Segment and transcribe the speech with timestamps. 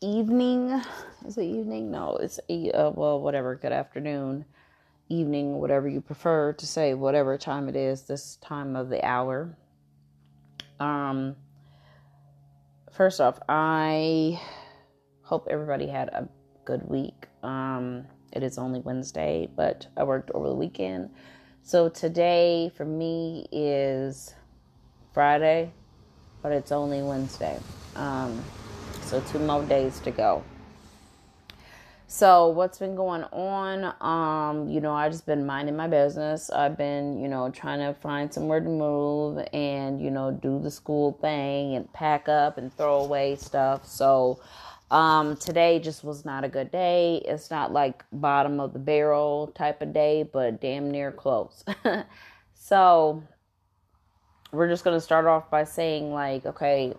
[0.00, 0.80] evening.
[1.26, 1.90] Is it evening?
[1.90, 3.54] No, it's uh, well, whatever.
[3.54, 4.44] Good afternoon,
[5.08, 9.56] evening, whatever you prefer to say, whatever time it is, this time of the hour.
[10.78, 11.36] Um,
[12.92, 14.40] first off, I
[15.22, 16.28] hope everybody had a
[16.64, 17.26] good week.
[17.42, 21.10] Um, it is only Wednesday, but I worked over the weekend.
[21.62, 24.34] So today for me is
[25.14, 25.72] Friday,
[26.42, 27.58] but it's only Wednesday.
[27.96, 28.44] Um,
[29.06, 30.42] so two more days to go.
[32.08, 33.94] So what's been going on?
[34.00, 36.50] Um, you know, I just been minding my business.
[36.50, 40.70] I've been, you know, trying to find somewhere to move and, you know, do the
[40.70, 43.86] school thing and pack up and throw away stuff.
[43.86, 44.40] So
[44.92, 47.20] um today just was not a good day.
[47.24, 51.64] It's not like bottom of the barrel type of day, but damn near close.
[52.54, 53.22] so
[54.52, 56.94] we're just going to start off by saying like, okay,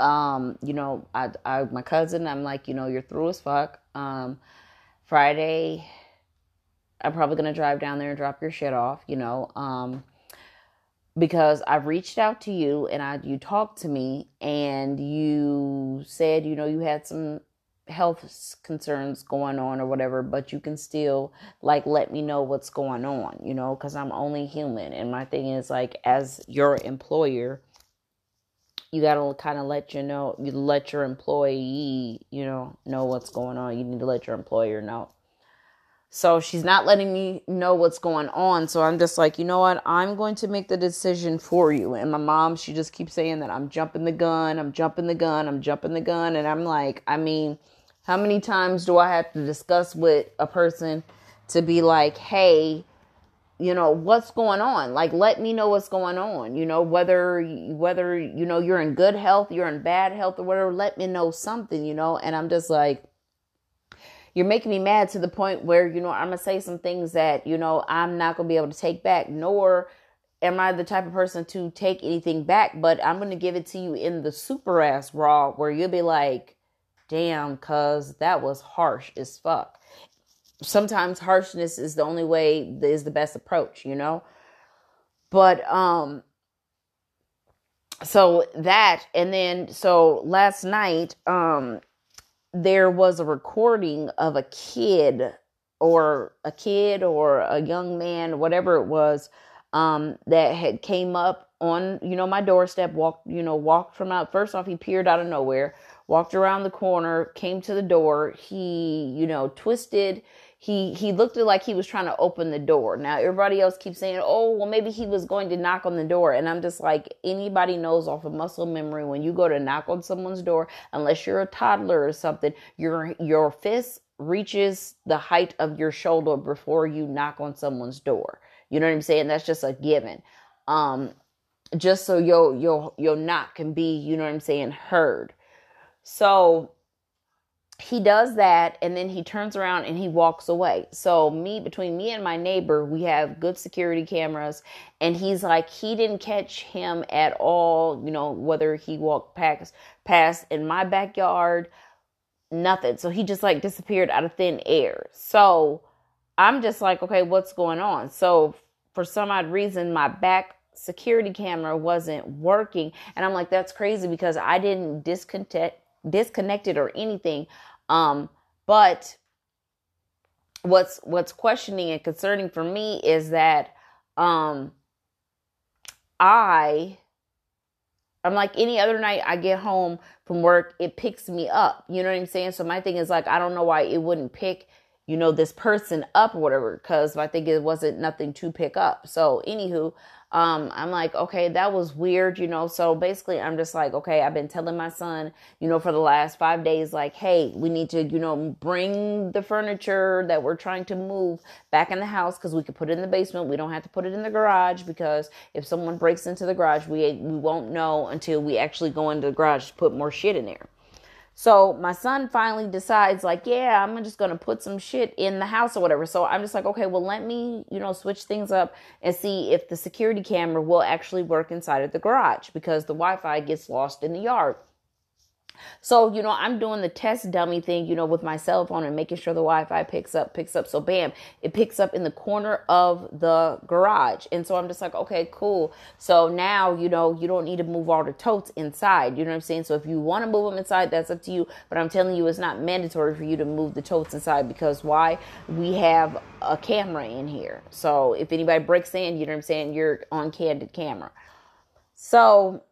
[0.00, 3.80] um, you know, I, I, my cousin, I'm like, you know, you're through as fuck.
[3.94, 4.38] Um,
[5.04, 5.88] Friday,
[7.00, 10.04] I'm probably gonna drive down there and drop your shit off, you know, um,
[11.16, 16.44] because I've reached out to you and I, you talked to me and you said,
[16.44, 17.40] you know, you had some
[17.88, 22.70] health concerns going on or whatever, but you can still like let me know what's
[22.70, 24.92] going on, you know, because I'm only human.
[24.92, 27.62] And my thing is like, as your employer,
[28.92, 33.04] you got to kind of let you know you let your employee you know know
[33.04, 33.78] what's going on.
[33.78, 35.10] You need to let your employer know.
[36.10, 38.66] So she's not letting me know what's going on.
[38.68, 39.82] So i'm just like you know what?
[39.84, 41.94] I'm going to make the decision for you.
[41.94, 45.14] And my mom she just keeps saying that i'm jumping the gun i'm jumping the
[45.14, 46.36] gun i'm jumping the gun.
[46.36, 47.58] And i'm like i mean
[48.04, 51.02] how many times do i have to discuss with a person
[51.48, 52.84] to be like hey
[53.58, 54.94] you know what's going on?
[54.94, 58.94] Like let me know what's going on you know whether whether you know you're in
[58.94, 62.16] good health you're in bad health or whatever let me know something you know?
[62.18, 63.04] And i'm just like
[64.34, 67.12] you're making me mad to the point where you know i'm gonna say some things
[67.12, 69.88] that you know i'm not gonna be able to take back nor
[70.42, 73.66] am i the type of person to take anything back but i'm gonna give it
[73.66, 76.56] to you in the super ass raw where you'll be like
[77.08, 79.80] damn cuz that was harsh as fuck
[80.62, 84.22] sometimes harshness is the only way is the best approach you know?
[85.30, 86.22] But um
[88.02, 91.80] so that and then so last night um
[92.52, 95.34] there was a recording of a kid
[95.80, 99.30] or a kid or a young man whatever it was
[99.72, 104.12] um that had came up on you know my doorstep walked you know walked from
[104.12, 105.74] out first off he peered out of nowhere
[106.06, 110.22] walked around the corner came to the door he you know twisted
[110.60, 112.96] he he looked like he was trying to open the door.
[112.96, 116.04] Now everybody else keeps saying, "Oh, well maybe he was going to knock on the
[116.04, 119.60] door." And I'm just like anybody knows off of muscle memory when you go to
[119.60, 125.16] knock on someone's door, unless you're a toddler or something, your your fist reaches the
[125.16, 128.40] height of your shoulder before you knock on someone's door.
[128.68, 129.28] You know what I'm saying?
[129.28, 130.22] That's just a given.
[130.66, 131.14] Um
[131.76, 135.32] just so your your your knock can be, you know what I'm saying, heard.
[136.02, 136.72] So
[137.80, 140.86] he does that and then he turns around and he walks away.
[140.90, 144.62] So me between me and my neighbor, we have good security cameras
[145.00, 149.74] and he's like he didn't catch him at all, you know, whether he walked past
[150.04, 151.68] past in my backyard,
[152.50, 152.96] nothing.
[152.96, 155.06] So he just like disappeared out of thin air.
[155.12, 155.82] So
[156.36, 158.10] I'm just like, okay, what's going on?
[158.10, 158.56] So
[158.92, 164.08] for some odd reason my back security camera wasn't working and I'm like that's crazy
[164.08, 167.46] because I didn't disconnect disconnected or anything.
[167.88, 168.28] Um,
[168.66, 169.16] but
[170.62, 173.74] what's what's questioning and concerning for me is that
[174.16, 174.72] um
[176.20, 176.98] I
[178.24, 181.84] I'm like any other night I get home from work, it picks me up.
[181.88, 182.52] You know what I'm saying?
[182.52, 184.66] So my thing is like I don't know why it wouldn't pick,
[185.06, 188.76] you know, this person up or whatever, because I think it wasn't nothing to pick
[188.76, 189.06] up.
[189.06, 189.94] So anywho,
[190.30, 192.66] um, I'm like, okay, that was weird, you know.
[192.68, 195.98] So basically, I'm just like, okay, I've been telling my son, you know, for the
[195.98, 200.56] last five days, like, hey, we need to, you know, bring the furniture that we're
[200.56, 201.40] trying to move
[201.70, 203.46] back in the house because we could put it in the basement.
[203.46, 206.54] We don't have to put it in the garage because if someone breaks into the
[206.54, 210.10] garage, we we won't know until we actually go into the garage to put more
[210.10, 210.68] shit in there.
[211.40, 215.46] So my son finally decides, like, yeah, I'm just gonna put some shit in the
[215.46, 216.04] house or whatever.
[216.04, 219.52] So I'm just like, okay, well, let me, you know, switch things up and see
[219.52, 223.38] if the security camera will actually work inside of the garage because the Wi Fi
[223.38, 224.56] gets lost in the yard.
[225.80, 228.84] So, you know, I'm doing the test dummy thing, you know, with my cell phone
[228.84, 230.66] and making sure the Wi-Fi picks up, picks up.
[230.66, 231.12] So bam,
[231.42, 234.26] it picks up in the corner of the garage.
[234.32, 235.72] And so I'm just like, okay, cool.
[235.98, 239.16] So now, you know, you don't need to move all the totes inside.
[239.16, 239.64] You know what I'm saying?
[239.64, 241.46] So if you want to move them inside, that's up to you.
[241.68, 244.84] But I'm telling you, it's not mandatory for you to move the totes inside because
[244.84, 245.18] why?
[245.48, 247.62] We have a camera in here.
[247.70, 251.10] So if anybody breaks in, you know what I'm saying, you're on candid camera.
[251.94, 252.62] So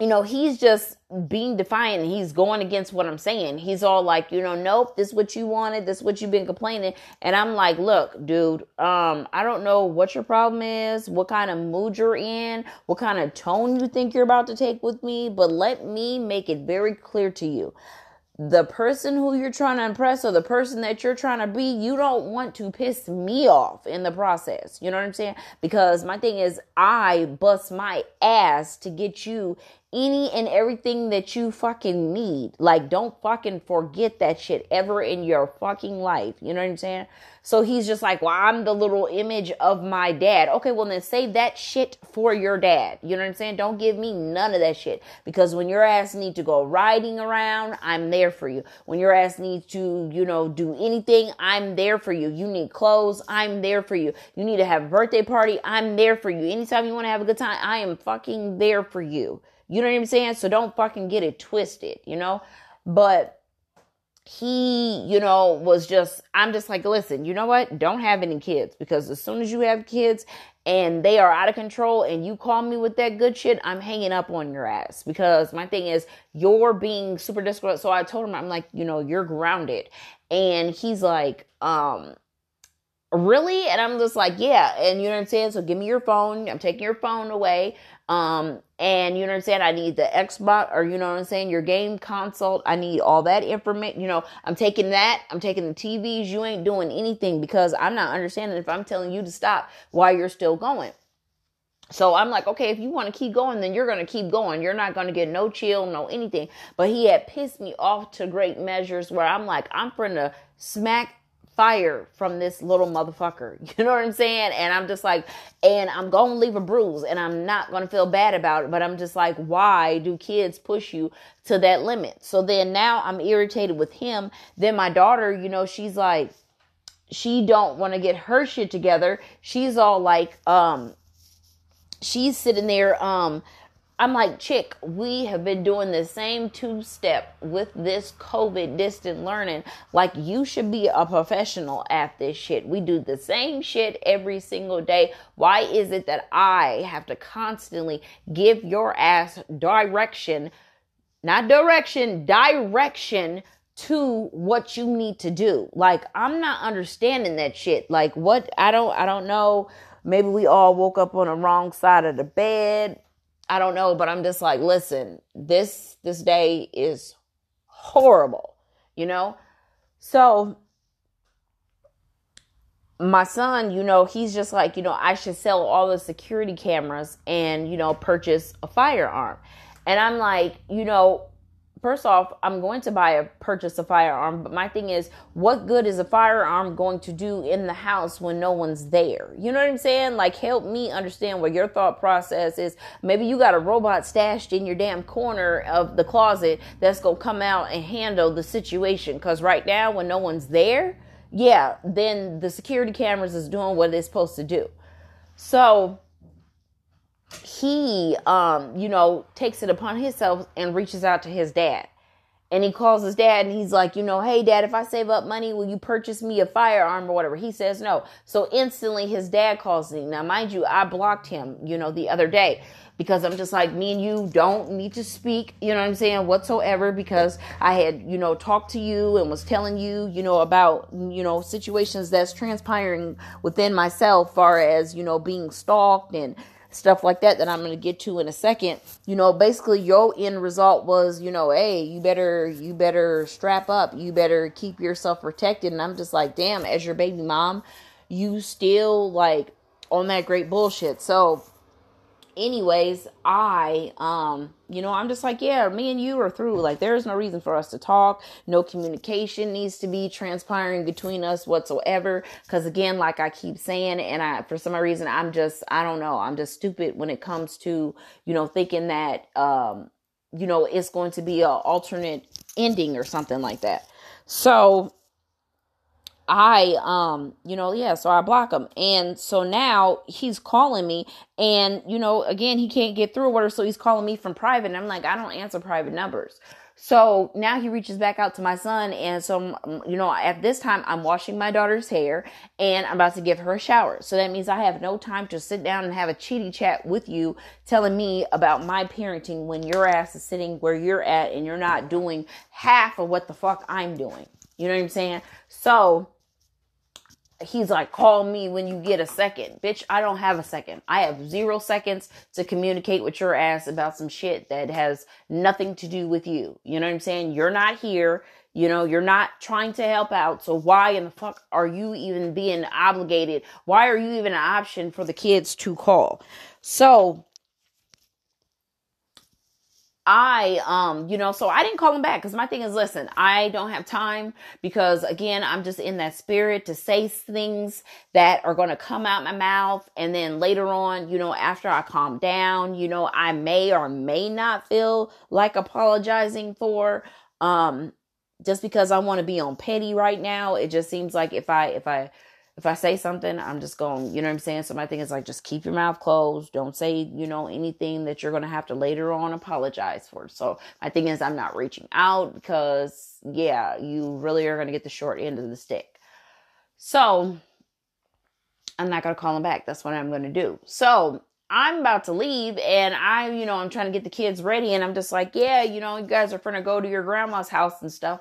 [0.00, 0.96] you know, he's just
[1.28, 2.04] being defiant.
[2.04, 3.58] He's going against what I'm saying.
[3.58, 5.86] He's all like, you know, nope, this is what you wanted.
[5.86, 6.94] This is what you've been complaining.
[7.22, 11.48] And I'm like, look, dude, um, I don't know what your problem is, what kind
[11.50, 15.00] of mood you're in, what kind of tone you think you're about to take with
[15.04, 17.72] me, but let me make it very clear to you
[18.38, 21.62] the person who you're trying to impress or the person that you're trying to be,
[21.62, 24.80] you don't want to piss me off in the process.
[24.82, 25.36] You know what I'm saying?
[25.60, 29.56] Because my thing is, I bust my ass to get you
[29.94, 32.52] any and everything that you fucking need.
[32.58, 36.34] Like, don't fucking forget that shit ever in your fucking life.
[36.40, 37.06] You know what I'm saying?
[37.46, 40.48] So he's just like, well, I'm the little image of my dad.
[40.48, 42.98] Okay, well, then save that shit for your dad.
[43.02, 43.56] You know what I'm saying?
[43.56, 45.02] Don't give me none of that shit.
[45.26, 48.64] Because when your ass need to go riding around, I'm there for you.
[48.86, 52.30] When your ass needs to, you know, do anything, I'm there for you.
[52.30, 54.14] You need clothes, I'm there for you.
[54.36, 56.50] You need to have a birthday party, I'm there for you.
[56.50, 59.42] Anytime you want to have a good time, I am fucking there for you.
[59.68, 60.34] You know what I'm saying?
[60.34, 62.42] So don't fucking get it twisted, you know?
[62.86, 63.40] But
[64.26, 67.78] he, you know, was just, I'm just like, listen, you know what?
[67.78, 70.24] Don't have any kids because as soon as you have kids
[70.64, 73.80] and they are out of control and you call me with that good shit, I'm
[73.80, 77.82] hanging up on your ass because my thing is you're being super disgruntled.
[77.82, 79.90] So I told him, I'm like, you know, you're grounded.
[80.30, 82.14] And he's like, um,
[83.12, 83.68] really?
[83.68, 84.74] And I'm just like, yeah.
[84.80, 85.52] And you know what I'm saying?
[85.52, 86.48] So give me your phone.
[86.48, 87.76] I'm taking your phone away.
[88.08, 89.62] Um, and you know what I'm saying?
[89.62, 91.48] I need the Xbox or you know what I'm saying?
[91.48, 92.62] Your game console.
[92.66, 94.00] I need all that information.
[94.00, 95.22] You know, I'm taking that.
[95.30, 96.26] I'm taking the TVs.
[96.26, 100.10] You ain't doing anything because I'm not understanding if I'm telling you to stop why
[100.10, 100.92] you're still going.
[101.90, 104.30] So I'm like, okay, if you want to keep going, then you're going to keep
[104.30, 104.62] going.
[104.62, 106.48] You're not going to get no chill, no anything.
[106.76, 110.34] But he had pissed me off to great measures where I'm like, I'm going to
[110.56, 111.14] smack
[111.56, 113.58] fire from this little motherfucker.
[113.78, 114.52] You know what I'm saying?
[114.52, 115.26] And I'm just like,
[115.62, 118.64] and I'm going to leave a bruise and I'm not going to feel bad about
[118.64, 118.70] it.
[118.70, 121.10] But I'm just like, why do kids push you
[121.46, 122.24] to that limit?
[122.24, 124.30] So then now I'm irritated with him.
[124.56, 126.30] Then my daughter, you know, she's like,
[127.10, 129.20] she don't want to get her shit together.
[129.40, 130.94] She's all like, um,
[132.00, 133.42] she's sitting there, um,
[133.96, 139.24] I'm like, chick, we have been doing the same two step with this COVID distant
[139.24, 139.62] learning.
[139.92, 142.66] Like, you should be a professional at this shit.
[142.66, 145.12] We do the same shit every single day.
[145.36, 148.02] Why is it that I have to constantly
[148.32, 150.50] give your ass direction,
[151.22, 153.44] not direction, direction
[153.76, 155.68] to what you need to do?
[155.72, 157.88] Like, I'm not understanding that shit.
[157.88, 158.50] Like, what?
[158.58, 159.68] I don't, I don't know.
[160.02, 162.98] Maybe we all woke up on the wrong side of the bed
[163.48, 167.14] I don't know, but I'm just like, listen, this this day is
[167.66, 168.54] horrible,
[168.96, 169.36] you know?
[170.00, 170.56] So
[172.98, 176.54] my son, you know, he's just like, you know, I should sell all the security
[176.54, 179.36] cameras and, you know, purchase a firearm.
[179.86, 181.26] And I'm like, you know,
[181.84, 185.66] first off, I'm going to buy a purchase a firearm, but my thing is, what
[185.66, 189.34] good is a firearm going to do in the house when no one's there?
[189.38, 190.16] You know what I'm saying?
[190.16, 192.76] Like, help me understand what your thought process is.
[193.02, 197.16] Maybe you got a robot stashed in your damn corner of the closet that's gonna
[197.16, 199.20] come out and handle the situation.
[199.20, 200.98] Cause right now, when no one's there,
[201.30, 204.70] yeah, then the security cameras is doing what it's supposed to do.
[205.36, 205.98] So,
[207.42, 211.88] he um you know takes it upon himself and reaches out to his dad.
[212.50, 215.10] And he calls his dad and he's like you know hey dad if i save
[215.10, 217.36] up money will you purchase me a firearm or whatever?
[217.36, 218.04] He says no.
[218.24, 220.04] So instantly his dad calls me.
[220.04, 222.62] Now mind you i blocked him you know the other day
[222.96, 225.94] because i'm just like me and you don't need to speak you know what i'm
[225.94, 230.22] saying whatsoever because i had you know talked to you and was telling you you
[230.22, 236.14] know about you know situations that's transpiring within myself far as you know being stalked
[236.14, 236.36] and
[236.74, 238.80] stuff like that that I'm going to get to in a second.
[239.06, 243.68] You know, basically your end result was, you know, hey, you better you better strap
[243.68, 243.92] up.
[243.96, 247.62] You better keep yourself protected and I'm just like, "Damn, as your baby mom,
[248.08, 249.48] you still like
[249.90, 251.44] on that great bullshit." So,
[252.36, 256.60] anyways, I, um, you know, I'm just like, yeah, me and you are through.
[256.60, 258.22] Like, there's no reason for us to talk.
[258.46, 262.24] No communication needs to be transpiring between us whatsoever.
[262.48, 266.00] Cause again, like I keep saying, and I, for some reason, I'm just, I don't
[266.00, 269.90] know, I'm just stupid when it comes to, you know, thinking that, um,
[270.36, 272.26] you know, it's going to be a alternate
[272.56, 273.88] ending or something like that.
[274.26, 274.92] So
[276.28, 281.06] I um you know yeah so I block him and so now he's calling me
[281.38, 284.34] and you know again he can't get through with her so he's calling me from
[284.34, 286.40] private and I'm like I don't answer private numbers
[286.76, 288.92] so now he reaches back out to my son.
[288.92, 292.24] And so, you know, at this time, I'm washing my daughter's hair
[292.58, 293.98] and I'm about to give her a shower.
[294.00, 296.84] So that means I have no time to sit down and have a chitty chat
[296.84, 301.32] with you telling me about my parenting when your ass is sitting where you're at
[301.32, 304.26] and you're not doing half of what the fuck I'm doing.
[304.58, 305.22] You know what I'm saying?
[305.48, 306.08] So,
[307.44, 309.60] he's like, call me when you get a second.
[309.62, 310.82] Bitch, I don't have a second.
[310.88, 315.74] I have zero seconds to communicate with your ass about some shit that has nothing
[315.76, 316.58] to do with you.
[316.64, 317.32] You know what I'm saying?
[317.32, 318.24] You're not here.
[318.56, 320.44] You know, you're not trying to help out.
[320.44, 323.42] So why in the fuck are you even being obligated?
[323.64, 326.22] Why are you even an option for the kids to call?
[326.60, 327.24] So
[330.06, 333.08] I, um, you know, so I didn't call him back because my thing is, listen,
[333.16, 337.84] I don't have time because again, I'm just in that spirit to say things
[338.14, 339.88] that are going to come out my mouth.
[339.96, 343.88] And then later on, you know, after I calm down, you know, I may or
[343.88, 347.04] may not feel like apologizing for,
[347.40, 347.94] um,
[348.44, 350.56] just because I want to be on petty right now.
[350.56, 352.10] It just seems like if I, if I,
[352.56, 354.62] if I say something, I'm just going, you know what I'm saying?
[354.62, 356.52] So my thing is like, just keep your mouth closed.
[356.52, 360.28] Don't say, you know, anything that you're going to have to later on apologize for.
[360.28, 364.72] So my thing is, I'm not reaching out because, yeah, you really are going to
[364.72, 365.98] get the short end of the stick.
[366.76, 367.36] So
[368.78, 369.66] I'm not going to call him back.
[369.66, 370.60] That's what I'm going to do.
[370.64, 374.42] So I'm about to leave and I, you know, I'm trying to get the kids
[374.42, 376.88] ready and I'm just like, yeah, you know, you guys are going to go to
[376.88, 378.20] your grandma's house and stuff.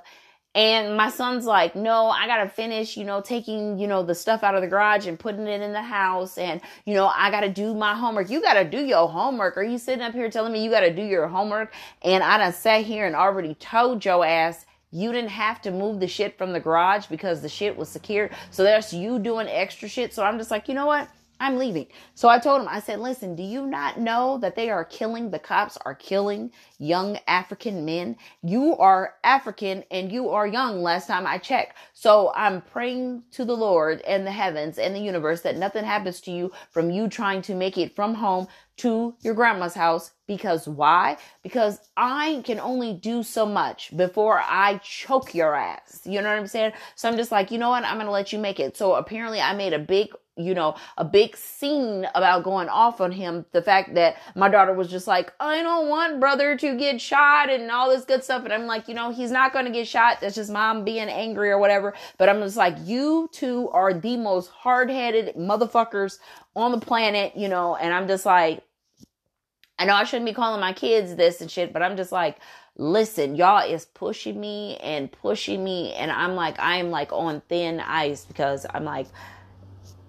[0.55, 4.43] And my son's like, no, I gotta finish, you know, taking, you know, the stuff
[4.43, 6.37] out of the garage and putting it in the house.
[6.37, 8.29] And, you know, I gotta do my homework.
[8.29, 9.57] You gotta do your homework.
[9.57, 11.73] Are you sitting up here telling me you gotta do your homework?
[12.03, 15.99] And I done sat here and already told your ass you didn't have to move
[15.99, 18.29] the shit from the garage because the shit was secure.
[18.51, 20.13] So that's you doing extra shit.
[20.13, 21.09] So I'm just like, you know what?
[21.39, 21.87] I'm leaving.
[22.13, 25.31] So I told him, I said, listen, do you not know that they are killing,
[25.31, 26.51] the cops are killing
[26.83, 28.17] young African men?
[28.41, 31.77] You are African and you are young last time I checked.
[31.93, 36.19] So I'm praying to the Lord and the heavens and the universe that nothing happens
[36.21, 38.47] to you from you trying to make it from home
[38.77, 41.17] to your grandma's house because why?
[41.43, 46.01] Because I can only do so much before I choke your ass.
[46.05, 46.73] You know what I'm saying?
[46.95, 47.83] So I'm just like, you know what?
[47.83, 48.75] I'm going to let you make it.
[48.75, 53.11] So apparently I made a big you know, a big scene about going off on
[53.11, 53.45] him.
[53.51, 57.49] The fact that my daughter was just like, I don't want brother to get shot
[57.49, 58.43] and all this good stuff.
[58.43, 60.21] And I'm like, you know, he's not going to get shot.
[60.21, 61.93] That's just mom being angry or whatever.
[62.17, 66.19] But I'm just like, you two are the most hard headed motherfuckers
[66.55, 68.63] on the planet, you know, and I'm just like,
[69.79, 72.37] I know I shouldn't be calling my kids this and shit, but I'm just like,
[72.77, 75.93] listen, y'all is pushing me and pushing me.
[75.93, 79.07] And I'm like, I am like on thin ice because I'm like,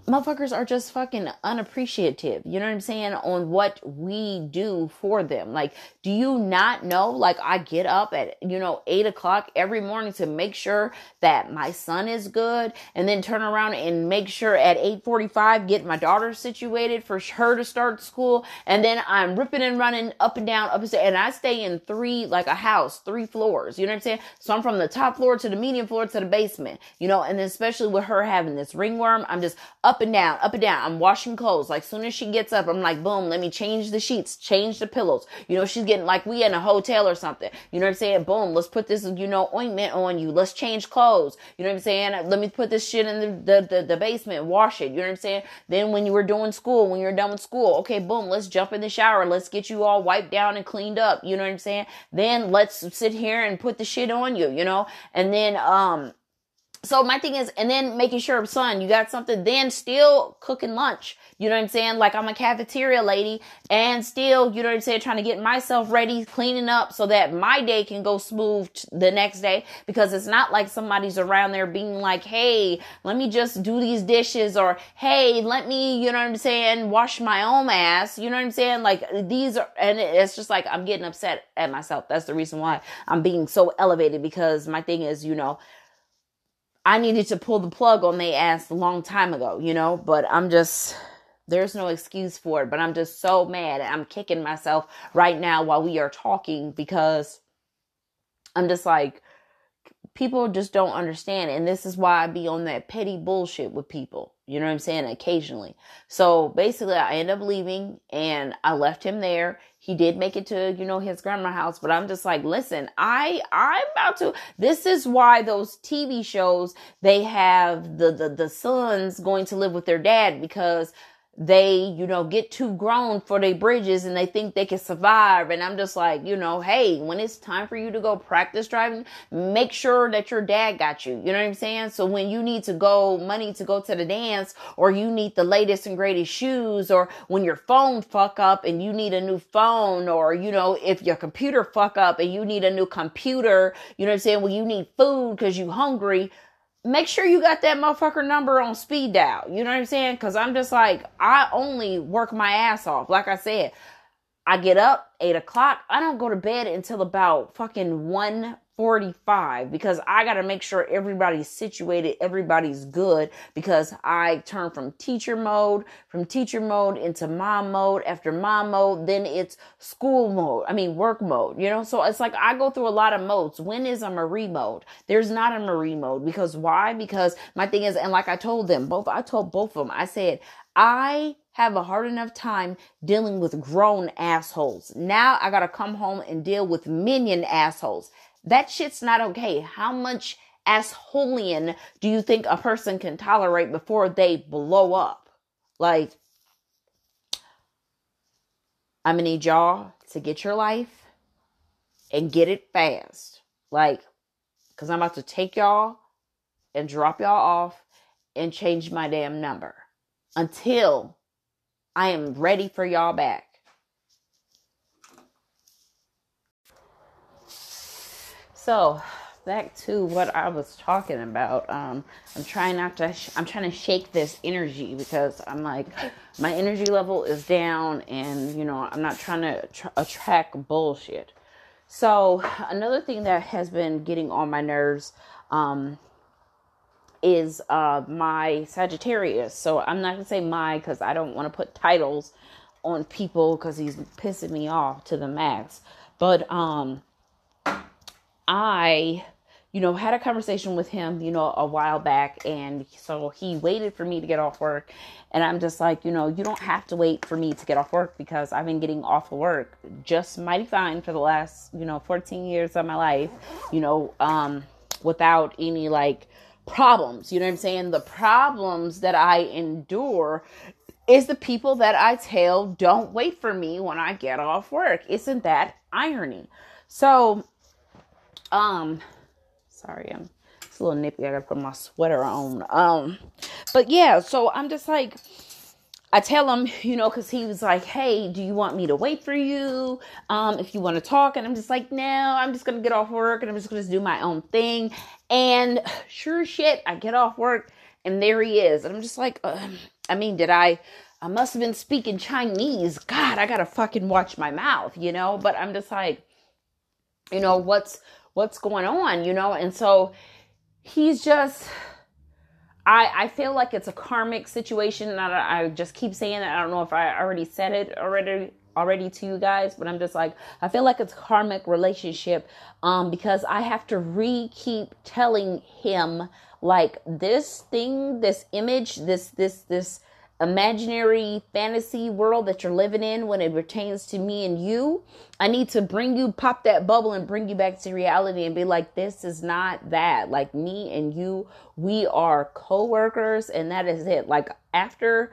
[0.07, 2.43] motherfuckers are just fucking unappreciative.
[2.45, 3.15] You know what I'm saying?
[3.15, 5.53] On what we do for them.
[5.53, 7.11] Like, do you not know?
[7.11, 11.53] Like, I get up at, you know, eight o'clock every morning to make sure that
[11.53, 15.97] my son is good and then turn around and make sure at 845 get my
[15.97, 18.45] daughter situated for her to start school.
[18.67, 21.05] And then I'm ripping and running up and down, up and down.
[21.05, 23.79] And I stay in three, like a house, three floors.
[23.79, 24.19] You know what I'm saying?
[24.39, 27.23] So I'm from the top floor to the medium floor to the basement, you know,
[27.23, 30.53] and then especially with her having this ringworm, I'm just up up and down, up
[30.53, 30.83] and down.
[30.83, 31.71] I'm washing clothes.
[31.71, 34.81] Like soon as she gets up, I'm like, boom, let me change the sheets, change
[34.81, 35.25] the pillows.
[35.47, 37.49] You know, she's getting like we in a hotel or something.
[37.71, 38.25] You know what I'm saying?
[38.25, 40.33] Boom, let's put this, you know, ointment on you.
[40.33, 41.37] Let's change clothes.
[41.57, 42.29] You know what I'm saying?
[42.29, 44.91] Let me put this shit in the, the, the, the basement, wash it.
[44.91, 45.43] You know what I'm saying?
[45.69, 48.73] Then when you were doing school, when you're done with school, okay, boom, let's jump
[48.73, 49.25] in the shower.
[49.25, 51.23] Let's get you all wiped down and cleaned up.
[51.23, 51.87] You know what I'm saying?
[52.13, 54.89] Then let's sit here and put the shit on you, you know?
[55.15, 56.15] And then, um,
[56.85, 60.75] so my thing is, and then making sure, son, you got something, then still cooking
[60.75, 61.17] lunch.
[61.39, 61.99] You know what I'm saying?
[61.99, 65.41] Like I'm a cafeteria lady and still, you know what I'm saying, trying to get
[65.43, 70.13] myself ready, cleaning up so that my day can go smooth the next day because
[70.13, 74.57] it's not like somebody's around there being like, Hey, let me just do these dishes
[74.57, 78.19] or Hey, let me, you know what I'm saying, wash my own ass.
[78.19, 78.83] You know what I'm saying?
[78.83, 82.09] Like these are, and it's just like I'm getting upset at myself.
[82.09, 85.59] That's the reason why I'm being so elevated because my thing is, you know,
[86.85, 89.97] I needed to pull the plug on they ass a long time ago, you know,
[89.97, 90.97] but I'm just
[91.49, 93.81] there's no excuse for it, but I'm just so mad.
[93.81, 97.41] I'm kicking myself right now while we are talking because
[98.57, 99.23] I'm just like
[100.15, 101.51] people just don't understand.
[101.51, 104.33] And this is why I be on that petty bullshit with people.
[104.47, 105.07] You know what I'm saying?
[105.07, 105.75] Occasionally.
[106.07, 109.59] So basically, I end up leaving and I left him there.
[109.79, 112.91] He did make it to, you know, his grandma's house, but I'm just like, listen,
[112.97, 118.49] I, I'm about to, this is why those TV shows, they have the, the, the
[118.49, 120.93] sons going to live with their dad because
[121.37, 125.51] they, you know, get too grown for their bridges and they think they can survive.
[125.51, 128.69] And I'm just like, you know, hey, when it's time for you to go practice
[128.69, 131.15] driving, make sure that your dad got you.
[131.17, 131.91] You know what I'm saying?
[131.91, 135.35] So when you need to go money to go to the dance or you need
[135.35, 139.21] the latest and greatest shoes or when your phone fuck up and you need a
[139.21, 142.87] new phone or, you know, if your computer fuck up and you need a new
[142.87, 144.41] computer, you know what I'm saying?
[144.43, 146.31] Well, you need food because you hungry
[146.85, 149.45] make sure you got that motherfucker number on speed dial.
[149.49, 150.19] You know what I'm saying?
[150.19, 153.09] Cause I'm just like, I only work my ass off.
[153.09, 153.73] Like I said,
[154.47, 155.81] I get up eight o'clock.
[155.89, 160.63] I don't go to bed until about fucking one 45 because I got to make
[160.63, 167.29] sure everybody's situated, everybody's good because I turn from teacher mode, from teacher mode into
[167.29, 170.65] mom mode, after mom mode, then it's school mode.
[170.67, 171.85] I mean, work mode, you know?
[171.85, 173.61] So it's like I go through a lot of modes.
[173.61, 174.85] When is a Marie mode?
[175.07, 176.95] There's not a Marie mode because why?
[176.95, 179.97] Because my thing is, and like I told them both, I told both of them,
[179.97, 180.41] I said,
[180.75, 184.93] I have a hard enough time dealing with grown assholes.
[184.97, 188.11] Now I got to come home and deal with minion assholes.
[188.45, 189.61] That shit's not okay.
[189.61, 195.29] How much assholeian do you think a person can tolerate before they blow up?
[195.79, 196.13] Like,
[199.05, 201.05] I'm gonna need y'all to get your life
[202.13, 203.43] and get it fast.
[203.71, 204.01] Like,
[204.71, 205.99] because I'm about to take y'all
[206.75, 207.83] and drop y'all off
[208.37, 209.75] and change my damn number
[210.37, 211.17] until
[211.95, 213.54] I am ready for y'all back.
[218.65, 219.03] So,
[219.45, 221.69] back to what I was talking about.
[221.69, 222.03] Um,
[222.35, 223.13] I'm trying not to.
[223.13, 225.87] Sh- I'm trying to shake this energy because I'm like,
[226.39, 231.35] my energy level is down, and you know, I'm not trying to tr- attract bullshit.
[231.89, 235.13] So another thing that has been getting on my nerves
[235.51, 235.99] um,
[237.23, 239.53] is uh, my Sagittarius.
[239.53, 242.33] So I'm not gonna say my because I don't want to put titles
[242.83, 245.83] on people because he's pissing me off to the max.
[246.19, 247.03] But um
[248.47, 249.25] I,
[249.73, 252.45] you know, had a conversation with him, you know, a while back.
[252.45, 254.91] And so he waited for me to get off work.
[255.33, 257.77] And I'm just like, you know, you don't have to wait for me to get
[257.77, 261.75] off work because I've been getting off of work just mighty fine for the last,
[261.75, 263.31] you know, 14 years of my life,
[263.73, 264.65] you know, um,
[265.03, 266.27] without any like
[266.67, 267.33] problems.
[267.33, 267.91] You know what I'm saying?
[267.91, 270.45] The problems that I endure
[271.07, 275.03] is the people that I tell don't wait for me when I get off work.
[275.09, 276.49] Isn't that irony?
[276.89, 277.45] So,
[278.55, 279.01] um,
[279.69, 280.31] sorry, I'm
[280.63, 281.27] it's a little nippy.
[281.27, 282.65] I gotta put my sweater on.
[282.71, 283.19] Um,
[283.73, 285.17] but yeah, so I'm just like,
[286.13, 288.97] I tell him, you know, because he was like, "Hey, do you want me to
[288.97, 289.99] wait for you?
[290.29, 292.93] Um, if you want to talk?" And I'm just like, "No, I'm just gonna get
[292.93, 294.93] off work and I'm just gonna do my own thing."
[295.31, 297.73] And sure shit, I get off work
[298.05, 299.69] and there he is, and I'm just like, uh,
[300.09, 300.79] I mean, did I?
[301.23, 302.99] I must have been speaking Chinese.
[302.99, 305.39] God, I gotta fucking watch my mouth, you know.
[305.39, 306.23] But I'm just like,
[307.33, 308.01] you know, what's
[308.35, 309.53] what's going on, you know?
[309.53, 310.13] And so
[310.83, 311.69] he's just
[312.87, 316.47] I I feel like it's a karmic situation I, I just keep saying it.
[316.47, 319.99] I don't know if I already said it already already to you guys, but I'm
[319.99, 322.49] just like I feel like it's karmic relationship
[322.83, 326.29] um because I have to re keep telling him
[326.61, 330.01] like this thing, this image, this this this
[330.41, 335.03] imaginary fantasy world that you're living in when it pertains to me and you.
[335.39, 338.55] I need to bring you, pop that bubble and bring you back to reality and
[338.55, 340.31] be like, this is not that.
[340.31, 344.29] Like me and you, we are co workers and that is it.
[344.29, 345.33] Like after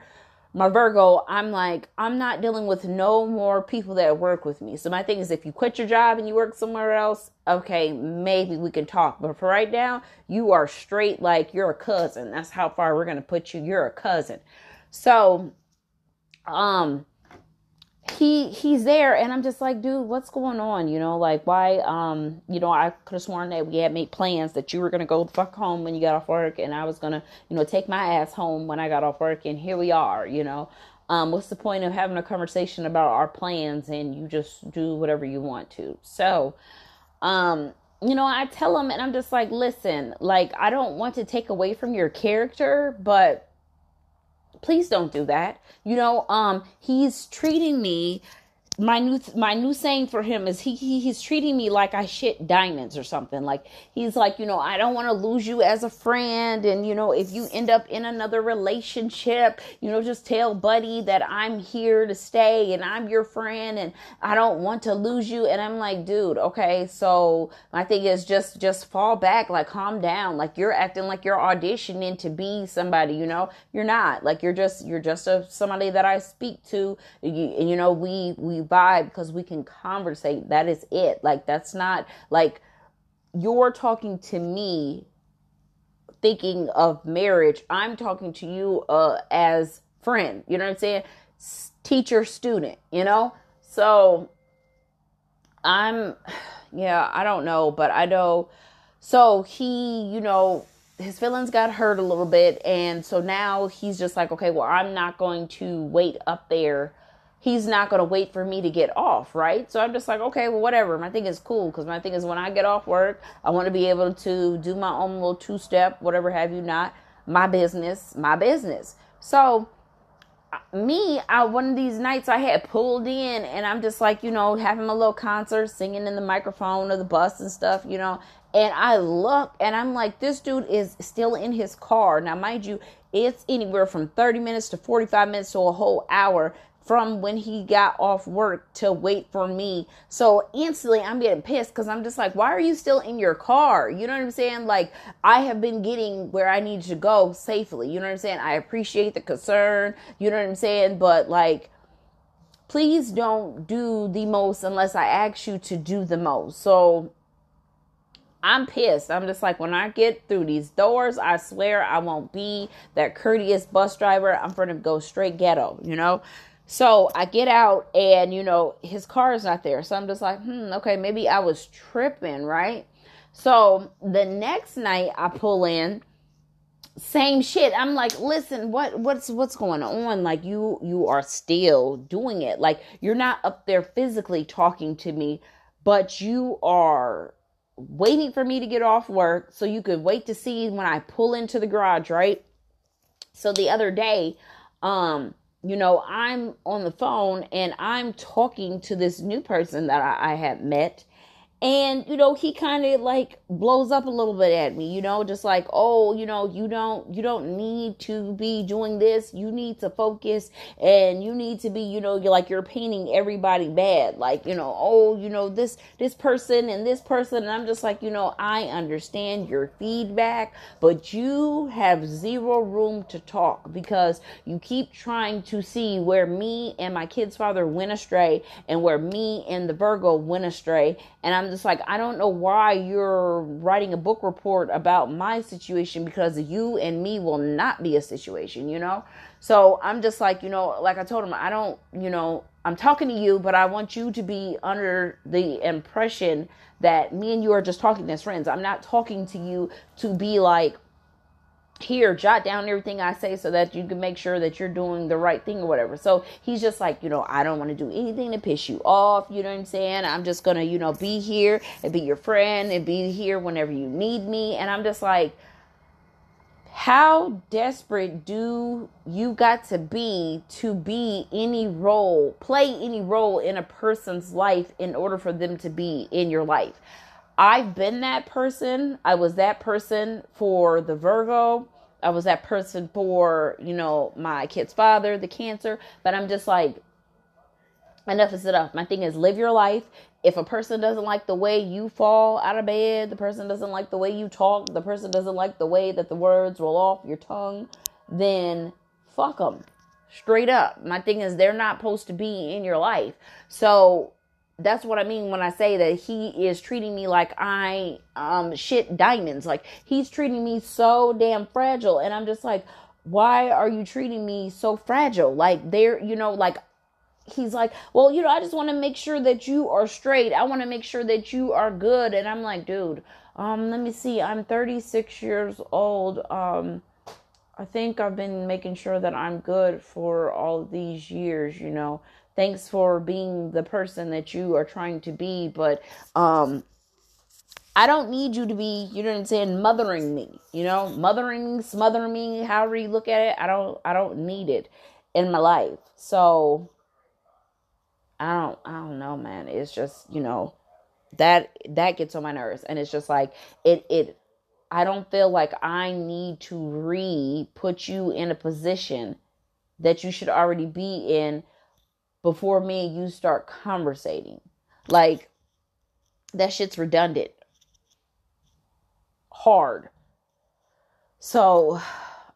[0.54, 4.76] my Virgo, I'm like, I'm not dealing with no more people that work with me.
[4.76, 7.90] So my thing is, if you quit your job and you work somewhere else, okay,
[7.90, 9.18] maybe we can talk.
[9.18, 12.30] But for right now, you are straight like you're a cousin.
[12.30, 13.62] That's how far we're going to put you.
[13.62, 14.40] You're a cousin.
[14.92, 15.52] So,
[16.46, 17.06] um,
[18.18, 20.88] he he's there and i'm just like dude what's going on?
[20.88, 24.10] You know like why um you know i could have sworn that we had made
[24.10, 26.74] plans that you were gonna go the fuck home when you got off work and
[26.74, 29.58] i was gonna you know take my ass home when i got off work and
[29.58, 30.68] here we are you know?
[31.08, 34.94] Um what's the point of having a conversation about our plans and you just do
[34.94, 35.98] whatever you want to?
[36.02, 36.54] So
[37.22, 41.14] um you know i tell him and i'm just like listen like i don't want
[41.14, 43.51] to take away from your character but
[44.62, 45.60] please don't do that.
[45.84, 48.22] You know, um, he's treating me
[48.78, 52.06] my new my new saying for him is he, he he's treating me like I
[52.06, 53.42] shit diamonds or something.
[53.42, 56.86] Like he's like, you know, I don't want to lose you as a friend and
[56.86, 61.22] you know, if you end up in another relationship, you know, just tell buddy that
[61.28, 65.46] I'm here to stay and I'm your friend and I don't want to lose you
[65.46, 70.00] and I'm like, dude, okay, so my thing is just just fall back, like calm
[70.00, 70.38] down.
[70.38, 73.50] Like you're acting like you're auditioning to be somebody, you know.
[73.72, 74.24] You're not.
[74.24, 76.96] Like you're just you're just a somebody that I speak to.
[77.20, 80.48] You, you know, we we vibe because we can conversate.
[80.48, 81.22] That is it.
[81.22, 82.60] Like that's not like
[83.34, 85.06] you're talking to me
[86.20, 87.62] thinking of marriage.
[87.68, 90.44] I'm talking to you uh as friend.
[90.46, 91.02] You know what I'm saying?
[91.82, 93.34] Teacher student, you know?
[93.62, 94.30] So
[95.64, 96.14] I'm
[96.72, 98.48] yeah, I don't know, but I know
[99.00, 100.64] so he, you know,
[100.98, 104.62] his feelings got hurt a little bit and so now he's just like, okay, well,
[104.68, 106.94] I'm not going to wait up there
[107.42, 109.70] he's not going to wait for me to get off, right?
[109.70, 110.96] So I'm just like, okay, well, whatever.
[110.96, 113.66] My thing is cool because my thing is when I get off work, I want
[113.66, 116.94] to be able to do my own little two step, whatever have you not.
[117.26, 118.94] My business, my business.
[119.18, 119.68] So,
[120.52, 124.22] uh, me, I one of these nights I had pulled in and I'm just like,
[124.22, 127.82] you know, having my little concert, singing in the microphone of the bus and stuff,
[127.88, 128.20] you know.
[128.54, 132.20] And I look and I'm like, this dude is still in his car.
[132.20, 132.78] Now, mind you,
[133.12, 137.62] it's anywhere from 30 minutes to 45 minutes to a whole hour from when he
[137.62, 139.86] got off work to wait for me.
[140.08, 143.34] So instantly I'm getting pissed because I'm just like, why are you still in your
[143.34, 143.88] car?
[143.88, 144.66] You know what I'm saying?
[144.66, 144.92] Like,
[145.22, 147.88] I have been getting where I need to go safely.
[147.88, 148.40] You know what I'm saying?
[148.40, 149.94] I appreciate the concern.
[150.18, 150.98] You know what I'm saying?
[150.98, 151.70] But like,
[152.68, 156.60] please don't do the most unless I ask you to do the most.
[156.60, 157.12] So
[158.42, 159.10] I'm pissed.
[159.10, 163.14] I'm just like, when I get through these doors, I swear I won't be that
[163.14, 164.36] courteous bus driver.
[164.36, 166.22] I'm going to go straight ghetto, you know?
[166.66, 169.82] So I get out and, you know, his car is not there.
[169.82, 172.86] So I'm just like, hmm, okay, maybe I was tripping, right?
[173.32, 176.02] So the next night I pull in,
[176.98, 177.72] same shit.
[177.76, 180.22] I'm like, listen, what what's what's going on?
[180.22, 182.60] Like you you are still doing it.
[182.60, 185.40] Like you're not up there physically talking to me,
[185.84, 187.34] but you are
[187.76, 190.98] waiting for me to get off work so you could wait to see when I
[191.00, 192.44] pull into the garage, right?
[193.32, 194.36] So the other day,
[194.82, 200.02] um you know, I'm on the phone and I'm talking to this new person that
[200.02, 201.04] I, I had met
[201.62, 205.00] and you know he kind of like blows up a little bit at me you
[205.00, 209.32] know just like oh you know you don't you don't need to be doing this.
[209.32, 213.14] You need to focus and you need to be you know you're like you're painting
[213.14, 214.18] everybody bad.
[214.18, 217.44] Like you know oh you know this this person and this person.
[217.44, 223.04] And i'm just like you know i understand your feedback but you have zero room
[223.04, 227.92] to talk because you keep trying to see where me and my kid's father went
[227.92, 230.96] astray and where me and the virgo went astray.
[231.22, 235.40] And i'm just like, I don't know why you're writing a book report about my
[235.40, 239.04] situation because you and me will not be a situation, you know?
[239.38, 242.76] So I'm just like, you know, like I told him, I don't, you know, I'm
[242.76, 246.48] talking to you, but I want you to be under the impression
[246.80, 248.48] that me and you are just talking as friends.
[248.48, 250.76] I'm not talking to you to be like,
[251.82, 255.08] here jot down everything i say so that you can make sure that you're doing
[255.08, 257.74] the right thing or whatever so he's just like you know i don't want to
[257.74, 260.78] do anything to piss you off you know what i'm saying i'm just gonna you
[260.78, 264.70] know be here and be your friend and be here whenever you need me and
[264.70, 265.36] i'm just like
[266.74, 273.56] how desperate do you got to be to be any role play any role in
[273.56, 276.80] a person's life in order for them to be in your life
[277.38, 278.98] I've been that person.
[279.04, 281.66] I was that person for the Virgo.
[282.02, 285.78] I was that person for, you know, my kid's father, the cancer.
[286.02, 286.76] But I'm just like,
[288.06, 288.74] enough is enough.
[288.74, 289.84] My thing is live your life.
[290.22, 293.70] If a person doesn't like the way you fall out of bed, the person doesn't
[293.70, 296.76] like the way you talk, the person doesn't like the way that the words roll
[296.76, 297.68] off your tongue,
[298.08, 298.72] then
[299.16, 299.62] fuck them.
[300.14, 300.84] Straight up.
[300.84, 303.14] My thing is they're not supposed to be in your life.
[303.48, 304.12] So
[304.62, 308.54] that's what I mean when I say that he is treating me like I um
[308.54, 309.46] shit diamonds.
[309.46, 312.64] Like he's treating me so damn fragile and I'm just like
[313.04, 315.34] why are you treating me so fragile?
[315.34, 316.56] Like there, you know, like
[317.34, 320.32] he's like, "Well, you know, I just want to make sure that you are straight.
[320.32, 323.02] I want to make sure that you are good." And I'm like, "Dude,
[323.36, 324.20] um let me see.
[324.22, 326.20] I'm 36 years old.
[326.30, 326.82] Um
[327.58, 332.00] I think I've been making sure that I'm good for all these years, you know
[332.36, 335.82] thanks for being the person that you are trying to be but
[336.14, 336.62] um
[337.74, 340.90] I don't need you to be, you know what I'm saying, mothering me, you know,
[340.90, 343.34] mothering, smothering me, however you look at it.
[343.38, 344.68] I don't I don't need it
[345.14, 345.78] in my life.
[345.96, 346.70] So
[348.20, 349.48] I don't I don't know, man.
[349.48, 350.54] It's just, you know,
[351.16, 353.32] that that gets on my nerves and it's just like
[353.64, 354.18] it it
[354.70, 359.16] I don't feel like I need to re put you in a position
[359.78, 361.42] that you should already be in
[362.22, 364.40] before me and you start conversating.
[364.88, 365.28] Like
[366.34, 367.30] that shit's redundant.
[369.30, 369.88] Hard.
[371.18, 371.80] So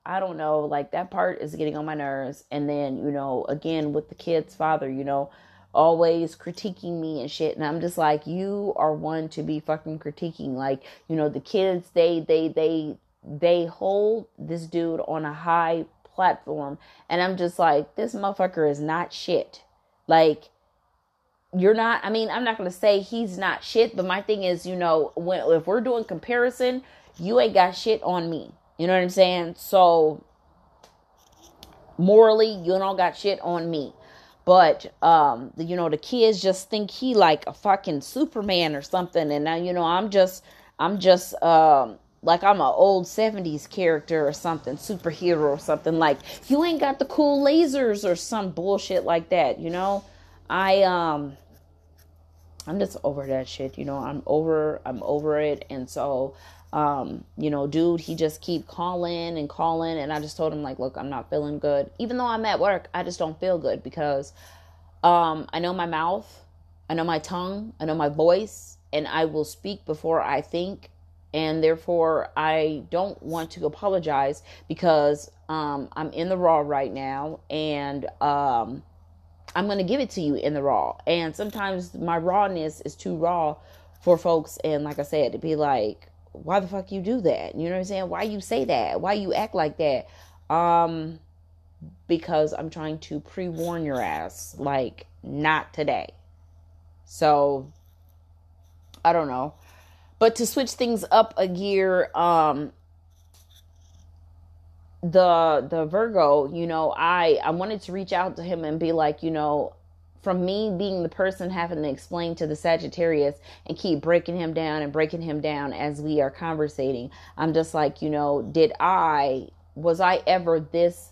[0.05, 2.45] I don't know, like that part is getting on my nerves.
[2.51, 5.31] And then, you know, again with the kid's father, you know,
[5.75, 7.57] always critiquing me and shit.
[7.57, 10.55] And I'm just like, you are one to be fucking critiquing.
[10.55, 15.85] Like, you know, the kids, they, they, they, they hold this dude on a high
[16.05, 16.79] platform.
[17.09, 19.63] And I'm just like, this motherfucker is not shit.
[20.07, 20.45] Like,
[21.57, 24.43] you're not, I mean, I'm not going to say he's not shit, but my thing
[24.43, 26.83] is, you know, when, if we're doing comparison,
[27.19, 28.53] you ain't got shit on me.
[28.79, 29.55] You know what I'm saying?
[29.59, 30.23] So
[31.99, 33.93] morally, you don't got shit on me.
[34.45, 39.33] But um, you know, the kids just think he like a fucking Superman or something,
[39.33, 40.45] and now you know I'm just
[40.79, 45.99] I'm just um like I'm an old 70s character or something, superhero or something.
[45.99, 50.05] Like you ain't got the cool lasers or some bullshit like that, you know?
[50.49, 51.37] I um
[52.67, 53.99] I'm just over that shit, you know.
[53.99, 56.35] I'm over I'm over it and so
[56.73, 60.63] um, you know, dude, he just keep calling and calling and I just told him
[60.63, 61.91] like, look, I'm not feeling good.
[61.99, 64.33] Even though I'm at work, I just don't feel good because
[65.03, 66.45] um, I know my mouth,
[66.91, 70.91] I know my tongue, I know my voice, and I will speak before I think
[71.37, 77.41] and therefore I don't want to apologize because um, I'm in the raw right now
[77.51, 78.83] and um,
[79.55, 80.97] I'm going to give it to you in the raw.
[81.07, 83.57] And sometimes my rawness is too raw
[84.01, 87.55] for folks and like I said to be like why the fuck you do that?
[87.55, 88.09] You know what I'm saying?
[88.09, 89.01] Why you say that?
[89.01, 90.09] Why you act like that?
[90.53, 91.21] Um
[92.09, 96.15] because I'm trying to pre-warn your ass like not today.
[97.05, 97.71] So
[99.05, 99.55] I don't know.
[100.19, 102.73] But to switch things up a gear um
[105.03, 108.93] the the Virgo, you know, I I wanted to reach out to him and be
[108.93, 109.75] like, you know,
[110.23, 114.55] from me being the person having to explain to the Sagittarius and keep breaking him
[114.55, 117.11] down and breaking him down as we are conversating.
[117.37, 121.11] I'm just like, you know, did I was I ever this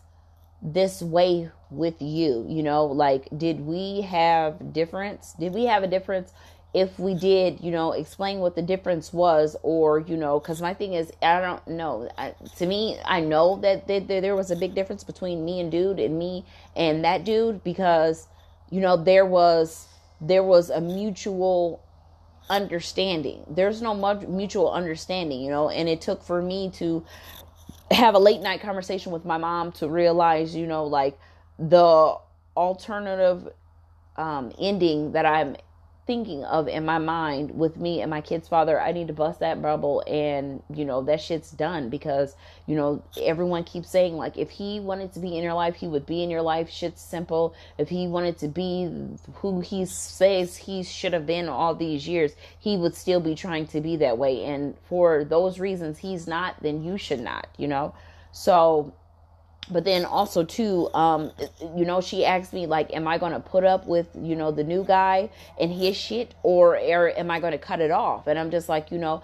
[0.63, 2.47] this way with you?
[2.49, 5.35] You know, like did we have difference?
[5.39, 6.33] Did we have a difference
[6.75, 10.75] if we did, you know, explain what the difference was, or you know, because my
[10.75, 12.11] thing is, I don't know.
[12.19, 16.01] I, to me, I know that, there was a big difference between me and dude
[16.01, 18.27] and me and that dude because
[18.71, 19.87] you know there was
[20.21, 21.83] there was a mutual
[22.51, 23.95] understanding there's no
[24.29, 27.05] mutual understanding you know and it took for me to
[27.91, 31.19] have a late night conversation with my mom to realize you know like
[31.59, 32.17] the
[32.57, 33.49] alternative
[34.17, 35.57] um ending that i'm
[36.07, 39.41] thinking of in my mind with me and my kid's father, I need to bust
[39.41, 42.37] that bubble and, you know, that shit's done because,
[42.67, 45.89] you know, everyone keeps saying, like, if he wanted to be in your life, he
[45.89, 46.69] would be in your life.
[46.69, 47.55] Shit's simple.
[47.79, 48.91] If he wanted to be
[49.37, 53.67] who he says he should have been all these years, he would still be trying
[53.69, 54.45] to be that way.
[54.45, 57.95] And for those reasons, he's not, then you should not, you know?
[58.31, 58.93] So,
[59.71, 61.31] but then also too um
[61.75, 64.65] you know she asked me like am i gonna put up with you know the
[64.65, 68.27] new guy and his shit or, or am i gonna cut it off?
[68.27, 69.23] And i'm just like you know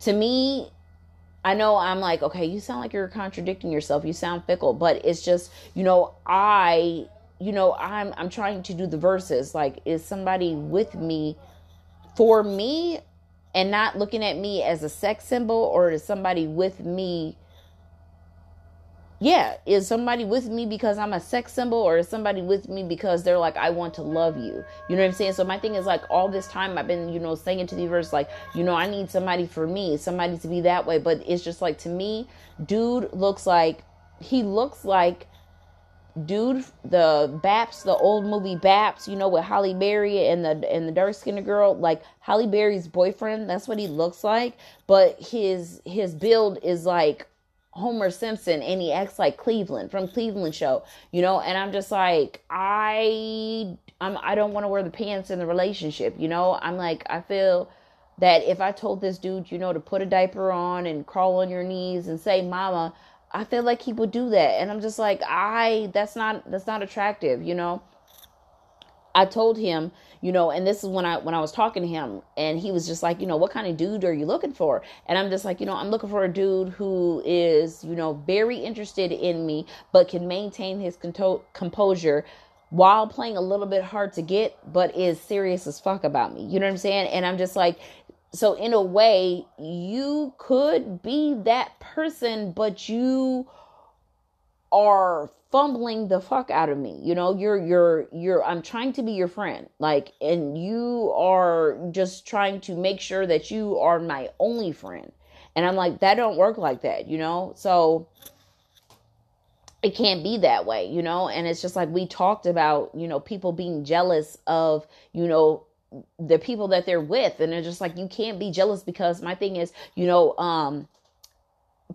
[0.00, 0.70] to me
[1.44, 5.04] i know i'm like okay you sound like you're contradicting yourself you sound fickle but
[5.04, 7.06] it's just you know i
[7.40, 9.54] you know i'm i'm trying to do the verses.
[9.54, 11.36] Like is somebody with me
[12.16, 13.00] for me
[13.54, 17.36] and not looking at me as a sex symbol or is somebody with me
[19.22, 22.82] yeah, is somebody with me because I'm a sex symbol or is somebody with me
[22.82, 24.64] because they're like, I want to love you?
[24.88, 25.34] You know what I'm saying?
[25.34, 27.86] So my thing is like all this time I've been, you know, saying to the
[27.86, 30.98] verse, like, you know, I need somebody for me, somebody to be that way.
[30.98, 32.28] But it's just like to me,
[32.64, 33.84] dude looks like
[34.20, 35.26] he looks like
[36.24, 40.88] dude the Baps, the old movie Baps, you know, with Halle Berry and the and
[40.88, 44.56] the dark skinned girl, like Halle Berry's boyfriend, that's what he looks like.
[44.86, 47.26] But his his build is like
[47.80, 51.90] Homer Simpson and he acts like Cleveland from Cleveland show, you know, and I'm just
[51.90, 56.58] like I I'm I don't want to wear the pants in the relationship, you know?
[56.62, 57.70] I'm like I feel
[58.18, 61.40] that if I told this dude, you know, to put a diaper on and crawl
[61.40, 62.94] on your knees and say mama,
[63.32, 64.60] I feel like he would do that.
[64.60, 67.82] And I'm just like I that's not that's not attractive, you know?
[69.14, 71.88] I told him, you know, and this is when I when I was talking to
[71.88, 74.52] him and he was just like, you know, what kind of dude are you looking
[74.52, 74.82] for?
[75.06, 78.14] And I'm just like, you know, I'm looking for a dude who is, you know,
[78.26, 82.24] very interested in me but can maintain his composure
[82.70, 86.44] while playing a little bit hard to get, but is serious as fuck about me.
[86.44, 87.08] You know what I'm saying?
[87.08, 87.78] And I'm just like,
[88.32, 93.48] so in a way, you could be that person, but you
[94.72, 97.00] are fumbling the fuck out of me.
[97.02, 99.68] You know, you're you're you're I'm trying to be your friend.
[99.78, 105.12] Like and you are just trying to make sure that you are my only friend.
[105.56, 107.52] And I'm like that don't work like that, you know?
[107.56, 108.08] So
[109.82, 111.28] it can't be that way, you know?
[111.28, 115.64] And it's just like we talked about, you know, people being jealous of, you know,
[116.20, 119.34] the people that they're with and it's just like you can't be jealous because my
[119.34, 120.86] thing is, you know, um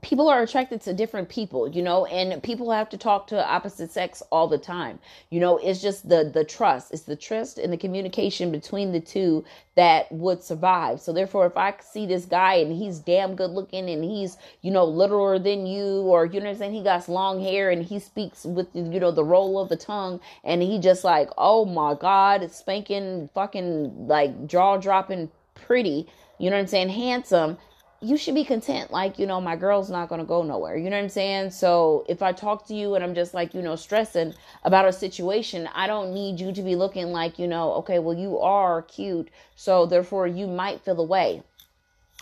[0.01, 3.91] people are attracted to different people you know and people have to talk to opposite
[3.91, 4.99] sex all the time.
[5.29, 8.99] You know it's just the the trust it's the trust and the communication between the
[8.99, 11.01] two that would survive.
[11.01, 14.71] So therefore if i see this guy and he's damn good looking and he's you
[14.71, 16.73] know littler than you or you know i'm saying?
[16.73, 20.19] He got long hair and he speaks with you know the roll of the tongue
[20.43, 26.57] and he just like oh my god spanking fucking like jaw dropping pretty you know
[26.57, 26.89] what i'm saying?
[26.89, 27.57] Handsome
[28.05, 28.91] you should be content.
[28.91, 30.77] Like, you know, my girl's not going to go nowhere.
[30.77, 31.51] You know what I'm saying?
[31.51, 34.93] So if I talk to you and I'm just like, you know, stressing about a
[34.93, 38.83] situation, I don't need you to be looking like, you know, okay, well, you are
[38.83, 39.29] cute.
[39.55, 41.43] So therefore, you might feel away.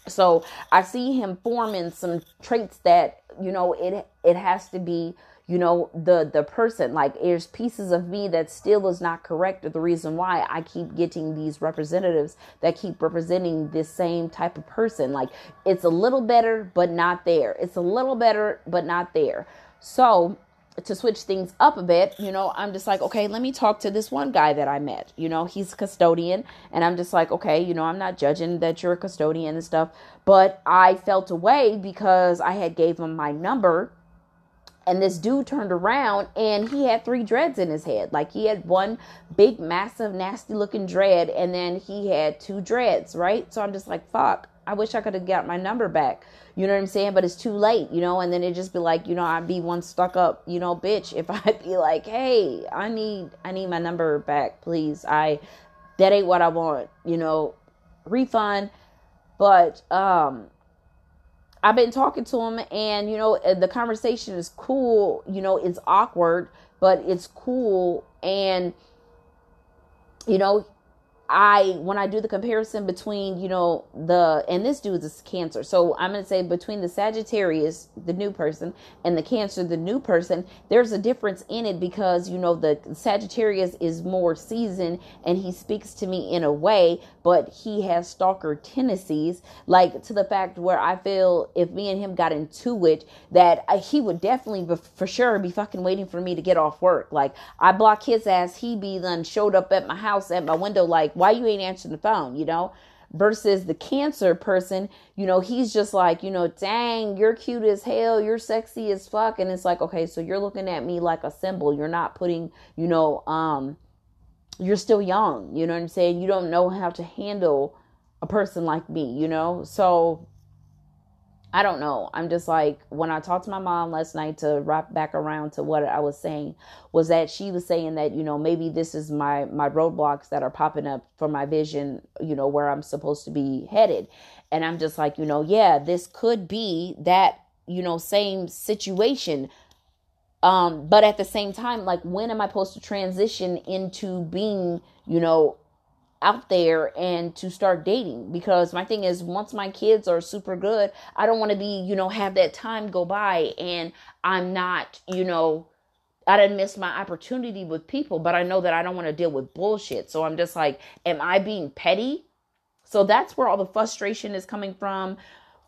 [0.08, 5.15] So I see him forming some traits that, you know, it, it has to be
[5.47, 9.62] you know the the person like there's pieces of me that still is not correct
[9.73, 14.65] the reason why i keep getting these representatives that keep representing this same type of
[14.67, 15.12] person.
[15.12, 15.29] Like
[15.65, 17.56] it's a little better but not there.
[17.60, 19.45] It's a little better but not there.
[19.79, 20.38] So
[20.86, 23.79] to switch things up a bit, you know, I'm just like, okay, let me talk
[23.82, 25.13] to this one guy that I met.
[25.15, 28.58] You know, he's a custodian, and I'm just like, okay, you know, I'm not judging
[28.60, 29.89] that you're a custodian and stuff,
[30.25, 33.91] but I felt away because I had gave him my number
[34.86, 38.12] and this dude turned around and he had three dreads in his head.
[38.12, 38.98] Like he had one
[39.36, 43.52] big, massive, nasty looking dread, and then he had two dreads, right?
[43.54, 46.26] So I'm just like, fuck, I wish I could have got my number back.
[46.56, 47.13] You know what I'm saying?
[47.13, 49.48] But it's too late, you know, and then it just be like, you know, I'd
[49.48, 53.52] be one stuck up, you know, bitch if I'd be like, hey, I need I
[53.52, 55.06] need my number back, please.
[55.06, 55.39] I
[55.98, 57.56] that ain't what I want, you know,
[58.06, 58.69] refund.
[59.38, 60.48] But um
[61.63, 65.23] I've been talking to him, and you know, the conversation is cool.
[65.30, 66.49] You know, it's awkward,
[66.82, 68.04] but it's cool.
[68.21, 68.73] And
[70.28, 70.65] you know,
[71.30, 75.24] I when I do the comparison between you know the and this dude is a
[75.24, 78.74] cancer, so I'm gonna say between the Sagittarius, the new person,
[79.06, 82.78] and the Cancer, the new person, there's a difference in it because you know the
[82.94, 88.10] Sagittarius is more seasoned and he speaks to me in a way, but he has
[88.10, 92.86] stalker tendencies, like to the fact where I feel if me and him got into
[92.86, 96.82] it, that he would definitely for sure be fucking waiting for me to get off
[96.82, 97.12] work.
[97.12, 100.56] Like I block his ass, he be then showed up at my house at my
[100.56, 102.73] window like why you ain't answering the phone, you know?
[103.15, 107.84] Versus the cancer person, you know, he's just like, you know, dang, you're cute as
[107.84, 109.38] hell, you're sexy as fuck.
[109.38, 111.76] And it's like, okay, so you're looking at me like a symbol.
[111.76, 113.78] You're not putting, you know, um,
[114.58, 116.21] you're still young, you know what I'm saying?
[116.21, 117.78] You don't know how to handle
[118.23, 119.63] a person like me, you know?
[119.63, 120.28] So
[121.56, 122.10] I don't know.
[122.16, 125.52] I'm just like when I talked to my mom last night to wrap back around
[125.54, 126.56] to what I was saying
[126.92, 130.42] was that she was saying that you know maybe this is my my roadblocks that
[130.42, 134.08] are popping up for my vision, you know where I'm supposed to be headed.
[134.52, 139.48] And I'm just like, you know, yeah, this could be that, you know, same situation.
[140.42, 144.82] Um but at the same time like when am I supposed to transition into being,
[145.06, 145.58] you know,
[146.24, 150.56] out there and to start dating because my thing is once my kids are super
[150.56, 153.92] good i don't want to be you know have that time go by and
[154.24, 155.68] i'm not you know
[156.28, 159.14] i didn't miss my opportunity with people but i know that i don't want to
[159.14, 160.10] deal with bullshit.
[160.10, 162.26] So i'm just like am i being petty?
[162.86, 165.18] So that's where all the frustration is coming from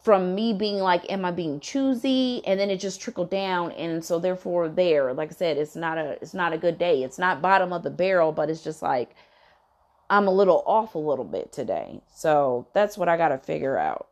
[0.04, 2.42] from me being like am i being choosy?
[2.46, 5.98] And then it just trickled down and so therefore there like i said it's not
[5.98, 7.04] a it's not a good day.
[7.04, 9.16] It's not bottom of the barrel but it's just like
[10.10, 12.02] I'm a little off a little bit today.
[12.14, 14.08] So that's what I got to figure out.